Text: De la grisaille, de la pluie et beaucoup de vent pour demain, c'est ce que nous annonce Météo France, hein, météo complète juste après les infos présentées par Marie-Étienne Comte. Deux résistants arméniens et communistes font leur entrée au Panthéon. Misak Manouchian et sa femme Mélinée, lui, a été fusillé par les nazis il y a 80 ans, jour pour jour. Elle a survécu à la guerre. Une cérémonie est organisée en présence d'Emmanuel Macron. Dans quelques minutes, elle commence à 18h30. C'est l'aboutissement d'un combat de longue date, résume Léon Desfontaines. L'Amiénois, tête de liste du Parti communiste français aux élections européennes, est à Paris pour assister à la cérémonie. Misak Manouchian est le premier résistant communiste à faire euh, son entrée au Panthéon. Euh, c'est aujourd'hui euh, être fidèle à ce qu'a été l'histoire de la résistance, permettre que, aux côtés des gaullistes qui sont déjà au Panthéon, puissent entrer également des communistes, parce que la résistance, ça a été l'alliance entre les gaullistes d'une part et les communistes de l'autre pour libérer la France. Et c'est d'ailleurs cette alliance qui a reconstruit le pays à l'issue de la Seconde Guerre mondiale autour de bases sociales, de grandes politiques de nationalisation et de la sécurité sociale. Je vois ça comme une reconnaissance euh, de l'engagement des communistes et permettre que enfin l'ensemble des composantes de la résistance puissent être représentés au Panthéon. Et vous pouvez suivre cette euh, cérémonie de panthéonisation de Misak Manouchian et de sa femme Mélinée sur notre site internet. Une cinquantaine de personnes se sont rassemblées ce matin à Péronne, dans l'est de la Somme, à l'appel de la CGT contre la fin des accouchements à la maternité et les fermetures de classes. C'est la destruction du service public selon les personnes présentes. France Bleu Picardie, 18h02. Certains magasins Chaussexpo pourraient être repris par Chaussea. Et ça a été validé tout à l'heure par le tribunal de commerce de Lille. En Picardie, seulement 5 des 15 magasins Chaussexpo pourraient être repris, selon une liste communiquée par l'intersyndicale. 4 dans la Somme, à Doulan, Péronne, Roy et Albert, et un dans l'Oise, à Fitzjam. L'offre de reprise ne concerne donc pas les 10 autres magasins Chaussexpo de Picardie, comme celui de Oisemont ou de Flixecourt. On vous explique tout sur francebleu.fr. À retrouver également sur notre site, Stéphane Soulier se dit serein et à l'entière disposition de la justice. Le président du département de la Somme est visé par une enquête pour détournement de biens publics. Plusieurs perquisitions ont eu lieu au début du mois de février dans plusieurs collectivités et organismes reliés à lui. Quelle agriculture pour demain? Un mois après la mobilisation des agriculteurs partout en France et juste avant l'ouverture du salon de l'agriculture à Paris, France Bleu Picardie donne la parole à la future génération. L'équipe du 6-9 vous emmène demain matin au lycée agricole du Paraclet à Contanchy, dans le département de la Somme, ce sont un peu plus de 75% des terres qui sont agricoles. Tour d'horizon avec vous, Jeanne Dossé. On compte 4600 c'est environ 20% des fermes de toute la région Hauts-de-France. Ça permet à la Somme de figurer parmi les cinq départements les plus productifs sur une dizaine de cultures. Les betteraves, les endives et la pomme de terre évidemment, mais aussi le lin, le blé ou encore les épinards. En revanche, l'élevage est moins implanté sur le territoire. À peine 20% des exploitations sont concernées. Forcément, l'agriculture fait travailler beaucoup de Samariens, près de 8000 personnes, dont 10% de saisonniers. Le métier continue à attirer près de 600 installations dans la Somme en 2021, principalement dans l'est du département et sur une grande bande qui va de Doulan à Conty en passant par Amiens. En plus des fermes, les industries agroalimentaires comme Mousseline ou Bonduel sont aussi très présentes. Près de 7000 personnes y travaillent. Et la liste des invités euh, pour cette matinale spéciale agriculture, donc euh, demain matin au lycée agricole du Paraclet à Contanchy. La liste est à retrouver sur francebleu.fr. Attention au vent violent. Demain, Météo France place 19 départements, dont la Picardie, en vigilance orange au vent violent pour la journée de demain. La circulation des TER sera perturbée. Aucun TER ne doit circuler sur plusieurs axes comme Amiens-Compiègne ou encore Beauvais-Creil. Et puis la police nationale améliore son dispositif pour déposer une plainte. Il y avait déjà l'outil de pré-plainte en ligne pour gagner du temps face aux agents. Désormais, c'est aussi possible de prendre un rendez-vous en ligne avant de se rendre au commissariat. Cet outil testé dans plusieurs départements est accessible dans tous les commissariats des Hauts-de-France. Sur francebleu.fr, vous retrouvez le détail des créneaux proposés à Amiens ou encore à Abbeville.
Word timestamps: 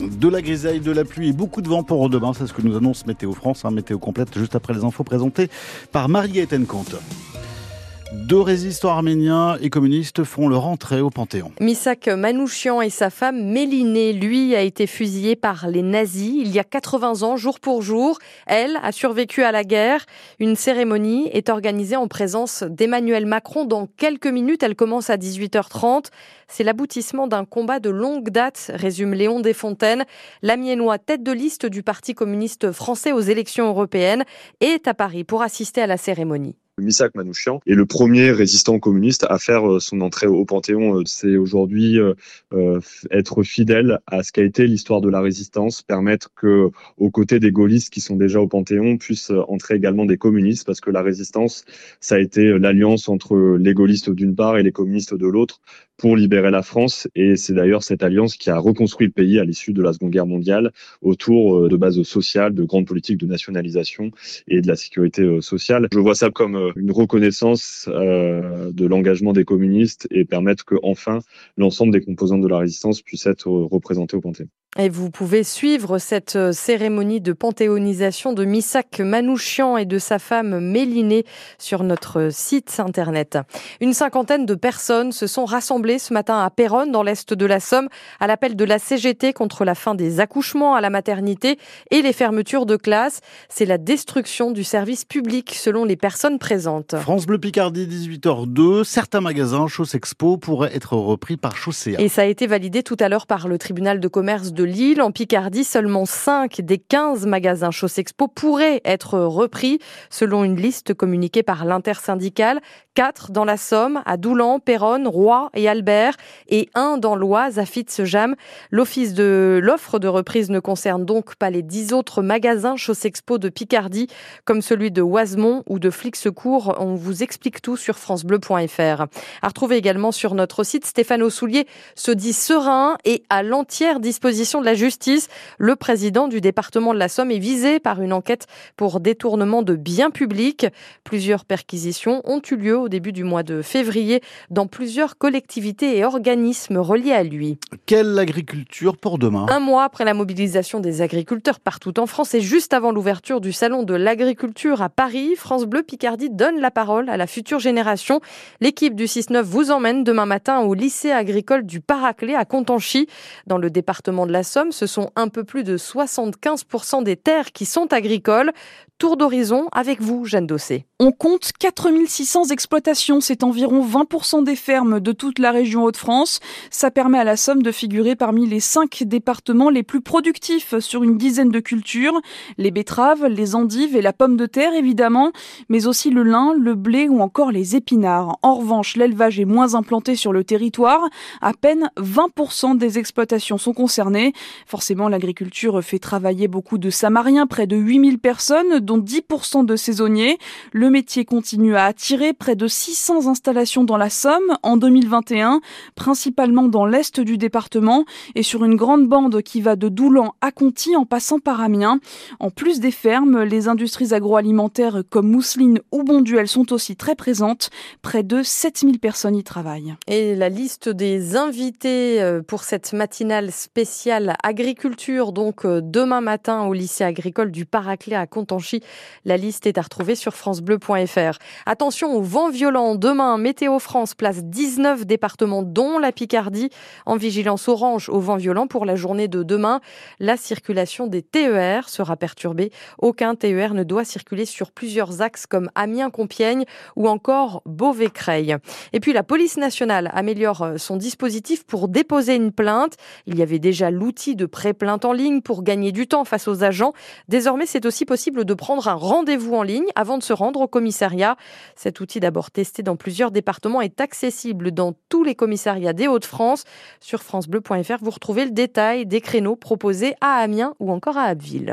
De 0.00 0.28
la 0.28 0.40
grisaille, 0.40 0.78
de 0.78 0.92
la 0.92 1.04
pluie 1.04 1.30
et 1.30 1.32
beaucoup 1.32 1.62
de 1.62 1.68
vent 1.68 1.82
pour 1.82 2.08
demain, 2.08 2.32
c'est 2.32 2.46
ce 2.46 2.52
que 2.52 2.62
nous 2.62 2.76
annonce 2.76 3.06
Météo 3.06 3.32
France, 3.32 3.64
hein, 3.64 3.72
météo 3.72 3.98
complète 3.98 4.38
juste 4.38 4.54
après 4.54 4.72
les 4.72 4.84
infos 4.84 5.02
présentées 5.02 5.48
par 5.90 6.08
Marie-Étienne 6.08 6.64
Comte. 6.64 6.94
Deux 8.14 8.40
résistants 8.40 8.90
arméniens 8.90 9.56
et 9.62 9.70
communistes 9.70 10.22
font 10.24 10.46
leur 10.46 10.66
entrée 10.66 11.00
au 11.00 11.08
Panthéon. 11.08 11.50
Misak 11.60 12.08
Manouchian 12.08 12.82
et 12.82 12.90
sa 12.90 13.08
femme 13.08 13.42
Mélinée, 13.42 14.12
lui, 14.12 14.54
a 14.54 14.60
été 14.60 14.86
fusillé 14.86 15.34
par 15.34 15.66
les 15.66 15.80
nazis 15.80 16.34
il 16.36 16.52
y 16.52 16.58
a 16.58 16.64
80 16.64 17.22
ans, 17.22 17.38
jour 17.38 17.58
pour 17.58 17.80
jour. 17.80 18.18
Elle 18.46 18.78
a 18.82 18.92
survécu 18.92 19.42
à 19.44 19.50
la 19.50 19.64
guerre. 19.64 20.04
Une 20.38 20.56
cérémonie 20.56 21.30
est 21.32 21.48
organisée 21.48 21.96
en 21.96 22.06
présence 22.06 22.62
d'Emmanuel 22.64 23.24
Macron. 23.24 23.64
Dans 23.64 23.86
quelques 23.86 24.26
minutes, 24.26 24.62
elle 24.62 24.76
commence 24.76 25.08
à 25.08 25.16
18h30. 25.16 26.08
C'est 26.48 26.64
l'aboutissement 26.64 27.26
d'un 27.26 27.46
combat 27.46 27.80
de 27.80 27.88
longue 27.88 28.28
date, 28.28 28.72
résume 28.74 29.14
Léon 29.14 29.40
Desfontaines. 29.40 30.04
L'Amiénois, 30.42 30.98
tête 30.98 31.22
de 31.22 31.32
liste 31.32 31.64
du 31.64 31.82
Parti 31.82 32.12
communiste 32.12 32.72
français 32.72 33.12
aux 33.12 33.20
élections 33.20 33.68
européennes, 33.68 34.24
est 34.60 34.86
à 34.86 34.92
Paris 34.92 35.24
pour 35.24 35.40
assister 35.40 35.80
à 35.80 35.86
la 35.86 35.96
cérémonie. 35.96 36.56
Misak 36.80 37.14
Manouchian 37.14 37.60
est 37.66 37.74
le 37.74 37.84
premier 37.84 38.30
résistant 38.30 38.78
communiste 38.78 39.26
à 39.28 39.38
faire 39.38 39.70
euh, 39.70 39.78
son 39.78 40.00
entrée 40.00 40.26
au 40.26 40.46
Panthéon. 40.46 41.00
Euh, 41.00 41.02
c'est 41.04 41.36
aujourd'hui 41.36 41.98
euh, 41.98 42.80
être 43.10 43.42
fidèle 43.42 43.98
à 44.06 44.22
ce 44.22 44.32
qu'a 44.32 44.42
été 44.42 44.66
l'histoire 44.66 45.02
de 45.02 45.10
la 45.10 45.20
résistance, 45.20 45.82
permettre 45.82 46.30
que, 46.34 46.70
aux 46.96 47.10
côtés 47.10 47.40
des 47.40 47.52
gaullistes 47.52 47.92
qui 47.92 48.00
sont 48.00 48.16
déjà 48.16 48.40
au 48.40 48.48
Panthéon, 48.48 48.96
puissent 48.96 49.32
entrer 49.48 49.74
également 49.74 50.06
des 50.06 50.16
communistes, 50.16 50.64
parce 50.64 50.80
que 50.80 50.90
la 50.90 51.02
résistance, 51.02 51.66
ça 52.00 52.14
a 52.14 52.18
été 52.18 52.58
l'alliance 52.58 53.06
entre 53.10 53.58
les 53.58 53.74
gaullistes 53.74 54.08
d'une 54.08 54.34
part 54.34 54.56
et 54.56 54.62
les 54.62 54.72
communistes 54.72 55.14
de 55.14 55.26
l'autre 55.26 55.60
pour 55.98 56.16
libérer 56.16 56.50
la 56.50 56.62
France. 56.62 57.06
Et 57.14 57.36
c'est 57.36 57.52
d'ailleurs 57.52 57.82
cette 57.82 58.02
alliance 58.02 58.36
qui 58.36 58.48
a 58.48 58.58
reconstruit 58.58 59.08
le 59.08 59.12
pays 59.12 59.38
à 59.38 59.44
l'issue 59.44 59.74
de 59.74 59.82
la 59.82 59.92
Seconde 59.92 60.10
Guerre 60.10 60.26
mondiale 60.26 60.72
autour 61.02 61.68
de 61.68 61.76
bases 61.76 62.02
sociales, 62.02 62.54
de 62.54 62.64
grandes 62.64 62.86
politiques 62.86 63.18
de 63.18 63.26
nationalisation 63.26 64.10
et 64.48 64.62
de 64.62 64.68
la 64.68 64.76
sécurité 64.76 65.40
sociale. 65.42 65.88
Je 65.92 65.98
vois 65.98 66.14
ça 66.14 66.30
comme 66.30 66.61
une 66.76 66.90
reconnaissance 66.90 67.88
euh, 67.88 68.72
de 68.72 68.86
l'engagement 68.86 69.32
des 69.32 69.44
communistes 69.44 70.08
et 70.10 70.24
permettre 70.24 70.64
que 70.64 70.76
enfin 70.82 71.20
l'ensemble 71.56 71.92
des 71.92 72.00
composantes 72.00 72.42
de 72.42 72.48
la 72.48 72.58
résistance 72.58 73.02
puissent 73.02 73.26
être 73.26 73.48
représentés 73.48 74.16
au 74.16 74.20
Panthéon. 74.20 74.48
Et 74.78 74.88
vous 74.88 75.10
pouvez 75.10 75.44
suivre 75.44 75.98
cette 75.98 76.34
euh, 76.36 76.50
cérémonie 76.50 77.20
de 77.20 77.34
panthéonisation 77.34 78.32
de 78.32 78.46
Misak 78.46 79.00
Manouchian 79.00 79.76
et 79.76 79.84
de 79.84 79.98
sa 79.98 80.18
femme 80.18 80.60
Mélinée 80.60 81.26
sur 81.58 81.82
notre 81.82 82.30
site 82.32 82.80
internet. 82.80 83.36
Une 83.82 83.92
cinquantaine 83.92 84.46
de 84.46 84.54
personnes 84.54 85.12
se 85.12 85.26
sont 85.26 85.44
rassemblées 85.44 85.98
ce 85.98 86.14
matin 86.14 86.38
à 86.42 86.48
Péronne, 86.48 86.90
dans 86.90 87.02
l'est 87.02 87.34
de 87.34 87.44
la 87.44 87.60
Somme, 87.60 87.90
à 88.18 88.26
l'appel 88.26 88.56
de 88.56 88.64
la 88.64 88.78
CGT 88.78 89.34
contre 89.34 89.66
la 89.66 89.74
fin 89.74 89.94
des 89.94 90.20
accouchements 90.20 90.74
à 90.74 90.80
la 90.80 90.88
maternité 90.88 91.58
et 91.90 92.00
les 92.00 92.14
fermetures 92.14 92.64
de 92.64 92.76
classes. 92.76 93.20
C'est 93.50 93.66
la 93.66 93.76
destruction 93.76 94.52
du 94.52 94.64
service 94.64 95.04
public 95.04 95.54
selon 95.54 95.84
les 95.84 95.96
personnes 95.96 96.38
présentes. 96.38 96.96
France 96.98 97.26
Bleu 97.26 97.36
Picardie, 97.36 97.86
18h02. 97.86 98.84
Certains 98.84 99.20
magasins 99.20 99.66
Chaussexpo 99.66 100.38
pourraient 100.38 100.74
être 100.74 100.96
repris 100.96 101.36
par 101.36 101.56
Chaussea. 101.56 101.96
Et 101.98 102.08
ça 102.08 102.22
a 102.22 102.24
été 102.24 102.46
validé 102.46 102.82
tout 102.82 102.96
à 103.00 103.10
l'heure 103.10 103.26
par 103.26 103.48
le 103.48 103.58
tribunal 103.58 104.00
de 104.00 104.08
commerce 104.08 104.54
de 104.54 104.61
Lille. 104.64 105.02
En 105.02 105.10
Picardie, 105.10 105.64
seulement 105.64 106.06
5 106.06 106.60
des 106.60 106.78
15 106.78 107.26
magasins 107.26 107.70
Chaussexpo 107.70 108.28
pourraient 108.28 108.80
être 108.84 109.18
repris, 109.18 109.78
selon 110.10 110.44
une 110.44 110.56
liste 110.56 110.94
communiquée 110.94 111.42
par 111.42 111.64
l'intersyndicale. 111.64 112.60
4 112.94 113.32
dans 113.32 113.44
la 113.44 113.56
Somme, 113.56 114.02
à 114.04 114.16
Doulan, 114.16 114.58
Péronne, 114.58 115.08
Roy 115.08 115.50
et 115.54 115.68
Albert, 115.68 116.14
et 116.48 116.68
un 116.74 116.98
dans 116.98 117.16
l'Oise, 117.16 117.58
à 117.58 117.64
Fitzjam. 117.64 118.34
L'offre 118.70 119.98
de 119.98 120.08
reprise 120.08 120.50
ne 120.50 120.60
concerne 120.60 121.04
donc 121.04 121.36
pas 121.36 121.50
les 121.50 121.62
10 121.62 121.92
autres 121.92 122.22
magasins 122.22 122.76
Chaussexpo 122.76 123.38
de 123.38 123.48
Picardie, 123.48 124.08
comme 124.44 124.60
celui 124.60 124.90
de 124.90 125.00
Oisemont 125.00 125.62
ou 125.68 125.78
de 125.78 125.90
Flixecourt. 125.90 126.76
On 126.78 126.94
vous 126.94 127.22
explique 127.22 127.62
tout 127.62 127.76
sur 127.76 127.98
francebleu.fr. 127.98 129.06
À 129.42 129.48
retrouver 129.48 129.76
également 129.76 130.12
sur 130.12 130.34
notre 130.34 130.64
site, 130.64 130.84
Stéphane 130.84 131.28
Soulier 131.30 131.66
se 131.94 132.10
dit 132.10 132.32
serein 132.32 132.98
et 133.04 133.22
à 133.30 133.42
l'entière 133.42 134.00
disposition 134.00 134.60
de 134.60 134.66
la 134.66 134.74
justice. 134.74 135.28
Le 135.58 135.76
président 135.76 136.28
du 136.28 136.40
département 136.40 136.92
de 136.92 136.98
la 136.98 137.08
Somme 137.08 137.30
est 137.30 137.38
visé 137.38 137.80
par 137.80 138.02
une 138.02 138.12
enquête 138.12 138.46
pour 138.76 139.00
détournement 139.00 139.62
de 139.62 139.76
biens 139.76 140.10
publics. 140.10 140.66
Plusieurs 141.04 141.44
perquisitions 141.44 142.20
ont 142.24 142.42
eu 142.50 142.56
lieu 142.56 142.81
au 142.82 142.88
début 142.88 143.12
du 143.12 143.24
mois 143.24 143.42
de 143.42 143.62
février 143.62 144.20
dans 144.50 144.66
plusieurs 144.66 145.16
collectivités 145.16 145.96
et 145.96 146.04
organismes 146.04 146.78
reliés 146.78 147.12
à 147.12 147.22
lui. 147.22 147.58
Quelle 147.86 148.18
agriculture 148.18 148.96
pour 148.96 149.18
demain? 149.18 149.46
Un 149.48 149.60
mois 149.60 149.84
après 149.84 150.04
la 150.04 150.14
mobilisation 150.14 150.80
des 150.80 151.00
agriculteurs 151.00 151.60
partout 151.60 151.98
en 151.98 152.06
France 152.06 152.34
et 152.34 152.40
juste 152.40 152.74
avant 152.74 152.92
l'ouverture 152.92 153.40
du 153.40 153.52
salon 153.52 153.82
de 153.82 153.94
l'agriculture 153.94 154.82
à 154.82 154.88
Paris, 154.88 155.34
France 155.36 155.64
Bleu 155.64 155.82
Picardie 155.82 156.30
donne 156.30 156.60
la 156.60 156.70
parole 156.70 157.08
à 157.08 157.16
la 157.16 157.26
future 157.26 157.58
génération. 157.58 158.20
L'équipe 158.60 158.94
du 158.94 159.04
6-9 159.04 159.42
vous 159.42 159.70
emmène 159.70 160.04
demain 160.04 160.26
matin 160.26 160.60
au 160.60 160.74
lycée 160.74 161.10
agricole 161.10 161.64
du 161.64 161.80
Paraclet 161.80 162.34
à 162.34 162.44
Contanchy, 162.44 163.06
dans 163.46 163.58
le 163.58 163.70
département 163.70 164.26
de 164.26 164.32
la 164.32 164.42
Somme, 164.42 164.72
ce 164.72 164.86
sont 164.86 165.10
un 165.16 165.28
peu 165.28 165.44
plus 165.44 165.64
de 165.64 165.76
75% 165.76 167.02
des 167.02 167.16
terres 167.16 167.52
qui 167.52 167.64
sont 167.64 167.92
agricoles. 167.92 168.52
Tour 168.98 169.16
d'horizon 169.16 169.66
avec 169.72 170.00
vous, 170.00 170.24
Jeanne 170.26 170.46
Dossé. 170.46 170.86
On 171.00 171.10
compte 171.10 171.50
4600 171.58 172.44
c'est 173.20 173.42
environ 173.42 173.84
20% 173.84 174.44
des 174.44 174.56
fermes 174.56 174.98
de 174.98 175.12
toute 175.12 175.38
la 175.38 175.50
région 175.50 175.84
Hauts-de-France. 175.84 176.40
Ça 176.70 176.90
permet 176.90 177.18
à 177.18 177.24
la 177.24 177.36
Somme 177.36 177.62
de 177.62 177.70
figurer 177.70 178.16
parmi 178.16 178.46
les 178.46 178.60
cinq 178.60 179.02
départements 179.02 179.68
les 179.68 179.82
plus 179.82 180.00
productifs 180.00 180.78
sur 180.78 181.02
une 181.02 181.18
dizaine 181.18 181.50
de 181.50 181.60
cultures. 181.60 182.18
Les 182.56 182.70
betteraves, 182.70 183.26
les 183.26 183.54
endives 183.54 183.94
et 183.94 184.00
la 184.00 184.14
pomme 184.14 184.38
de 184.38 184.46
terre 184.46 184.72
évidemment, 184.72 185.32
mais 185.68 185.86
aussi 185.86 186.08
le 186.08 186.22
lin, 186.22 186.54
le 186.58 186.74
blé 186.74 187.08
ou 187.08 187.20
encore 187.20 187.52
les 187.52 187.76
épinards. 187.76 188.38
En 188.40 188.54
revanche, 188.54 188.96
l'élevage 188.96 189.38
est 189.38 189.44
moins 189.44 189.74
implanté 189.74 190.16
sur 190.16 190.32
le 190.32 190.42
territoire. 190.42 191.02
À 191.42 191.52
peine 191.52 191.90
20% 191.98 192.78
des 192.78 192.98
exploitations 192.98 193.58
sont 193.58 193.74
concernées. 193.74 194.32
Forcément, 194.66 195.08
l'agriculture 195.08 195.82
fait 195.84 195.98
travailler 195.98 196.48
beaucoup 196.48 196.78
de 196.78 196.88
Samariens, 196.88 197.46
près 197.46 197.66
de 197.66 197.76
8000 197.76 198.18
personnes, 198.18 198.78
dont 198.78 198.98
10% 198.98 199.66
de 199.66 199.76
saisonniers. 199.76 200.38
Le 200.72 200.88
métier 200.88 201.26
continue 201.26 201.76
à 201.76 201.84
attirer 201.84 202.32
près 202.32 202.56
de 202.56 202.61
600 202.66 203.28
installations 203.28 203.84
dans 203.84 203.96
la 203.96 204.10
Somme 204.10 204.56
en 204.62 204.76
2021, 204.76 205.60
principalement 205.94 206.68
dans 206.68 206.86
l'est 206.86 207.20
du 207.20 207.38
département 207.38 208.04
et 208.34 208.42
sur 208.42 208.64
une 208.64 208.76
grande 208.76 209.08
bande 209.08 209.42
qui 209.42 209.60
va 209.60 209.76
de 209.76 209.88
Doulan 209.88 210.34
à 210.40 210.52
Conty 210.52 210.96
en 210.96 211.04
passant 211.04 211.38
par 211.38 211.60
Amiens. 211.60 211.98
En 212.40 212.50
plus 212.50 212.80
des 212.80 212.90
fermes, 212.90 213.42
les 213.42 213.68
industries 213.68 214.14
agroalimentaires 214.14 215.02
comme 215.10 215.30
Mousseline 215.30 215.80
ou 215.90 216.02
Bonduel 216.02 216.48
sont 216.48 216.72
aussi 216.72 216.96
très 216.96 217.14
présentes. 217.14 217.70
Près 218.02 218.22
de 218.22 218.42
7000 218.42 218.98
personnes 218.98 219.36
y 219.36 219.44
travaillent. 219.44 219.94
Et 220.06 220.34
la 220.34 220.48
liste 220.48 220.88
des 220.88 221.36
invités 221.36 222.20
euh, 222.20 222.42
pour 222.42 222.64
cette 222.64 222.92
matinale 222.92 223.52
spéciale 223.52 224.36
agriculture, 224.42 225.32
donc 225.32 225.64
euh, 225.64 225.80
demain 225.82 226.20
matin 226.20 226.64
au 226.64 226.72
lycée 226.72 227.04
agricole 227.04 227.50
du 227.50 227.66
Paraclet 227.66 228.16
à 228.16 228.26
Contanchy. 228.26 228.82
La 229.24 229.36
liste 229.36 229.66
est 229.66 229.78
à 229.78 229.82
retrouver 229.82 230.14
sur 230.14 230.34
francebleu.fr. 230.34 231.38
Attention 231.66 232.14
au 232.14 232.22
vent 232.22 232.50
violent. 232.52 232.94
Demain, 232.94 233.38
Météo 233.38 233.78
France 233.78 234.14
place 234.14 234.44
19 234.44 235.06
départements, 235.06 235.62
dont 235.62 235.98
la 235.98 236.12
Picardie, 236.12 236.70
en 237.06 237.16
vigilance 237.16 237.66
orange 237.68 238.08
au 238.08 238.20
vent 238.20 238.36
violent 238.36 238.66
pour 238.66 238.84
la 238.84 238.94
journée 238.94 239.26
de 239.26 239.42
demain. 239.42 239.80
La 240.20 240.36
circulation 240.36 241.06
des 241.06 241.22
TER 241.22 241.88
sera 241.88 242.16
perturbée. 242.16 242.70
Aucun 242.98 243.34
TER 243.34 243.74
ne 243.74 243.82
doit 243.82 244.04
circuler 244.04 244.44
sur 244.44 244.70
plusieurs 244.70 245.22
axes 245.22 245.46
comme 245.46 245.70
Amiens-Compiègne 245.74 246.64
ou 246.94 247.08
encore 247.08 247.62
Beauvais-Creil. 247.66 248.56
Et 248.92 249.00
puis 249.00 249.12
la 249.12 249.22
police 249.22 249.56
nationale 249.56 250.10
améliore 250.14 250.74
son 250.76 250.96
dispositif 250.96 251.64
pour 251.64 251.88
déposer 251.88 252.34
une 252.34 252.52
plainte. 252.52 252.96
Il 253.26 253.38
y 253.38 253.42
avait 253.42 253.58
déjà 253.58 253.90
l'outil 253.90 254.36
de 254.36 254.46
pré-plainte 254.46 255.04
en 255.04 255.12
ligne 255.12 255.40
pour 255.40 255.62
gagner 255.62 255.90
du 255.90 256.06
temps 256.06 256.24
face 256.24 256.46
aux 256.46 256.62
agents. 256.62 256.92
Désormais, 257.28 257.66
c'est 257.66 257.86
aussi 257.86 258.04
possible 258.04 258.44
de 258.44 258.54
prendre 258.54 258.86
un 258.88 258.94
rendez-vous 258.94 259.54
en 259.54 259.62
ligne 259.62 259.86
avant 259.94 260.18
de 260.18 260.22
se 260.22 260.32
rendre 260.32 260.60
au 260.60 260.68
commissariat. 260.68 261.36
Cet 261.76 262.00
outil 262.00 262.20
testé 262.50 262.82
dans 262.82 262.96
plusieurs 262.96 263.30
départements 263.30 263.80
est 263.80 264.00
accessible 264.00 264.72
dans 264.72 264.94
tous 265.08 265.24
les 265.24 265.34
commissariats 265.34 265.92
des 265.92 266.08
Hauts-de-France. 266.08 266.64
Sur 267.00 267.22
francebleu.fr, 267.22 267.98
vous 268.00 268.10
retrouvez 268.10 268.44
le 268.44 268.50
détail 268.50 269.06
des 269.06 269.20
créneaux 269.20 269.56
proposés 269.56 270.14
à 270.20 270.34
Amiens 270.36 270.74
ou 270.80 270.90
encore 270.90 271.16
à 271.16 271.22
Abbeville. 271.22 271.70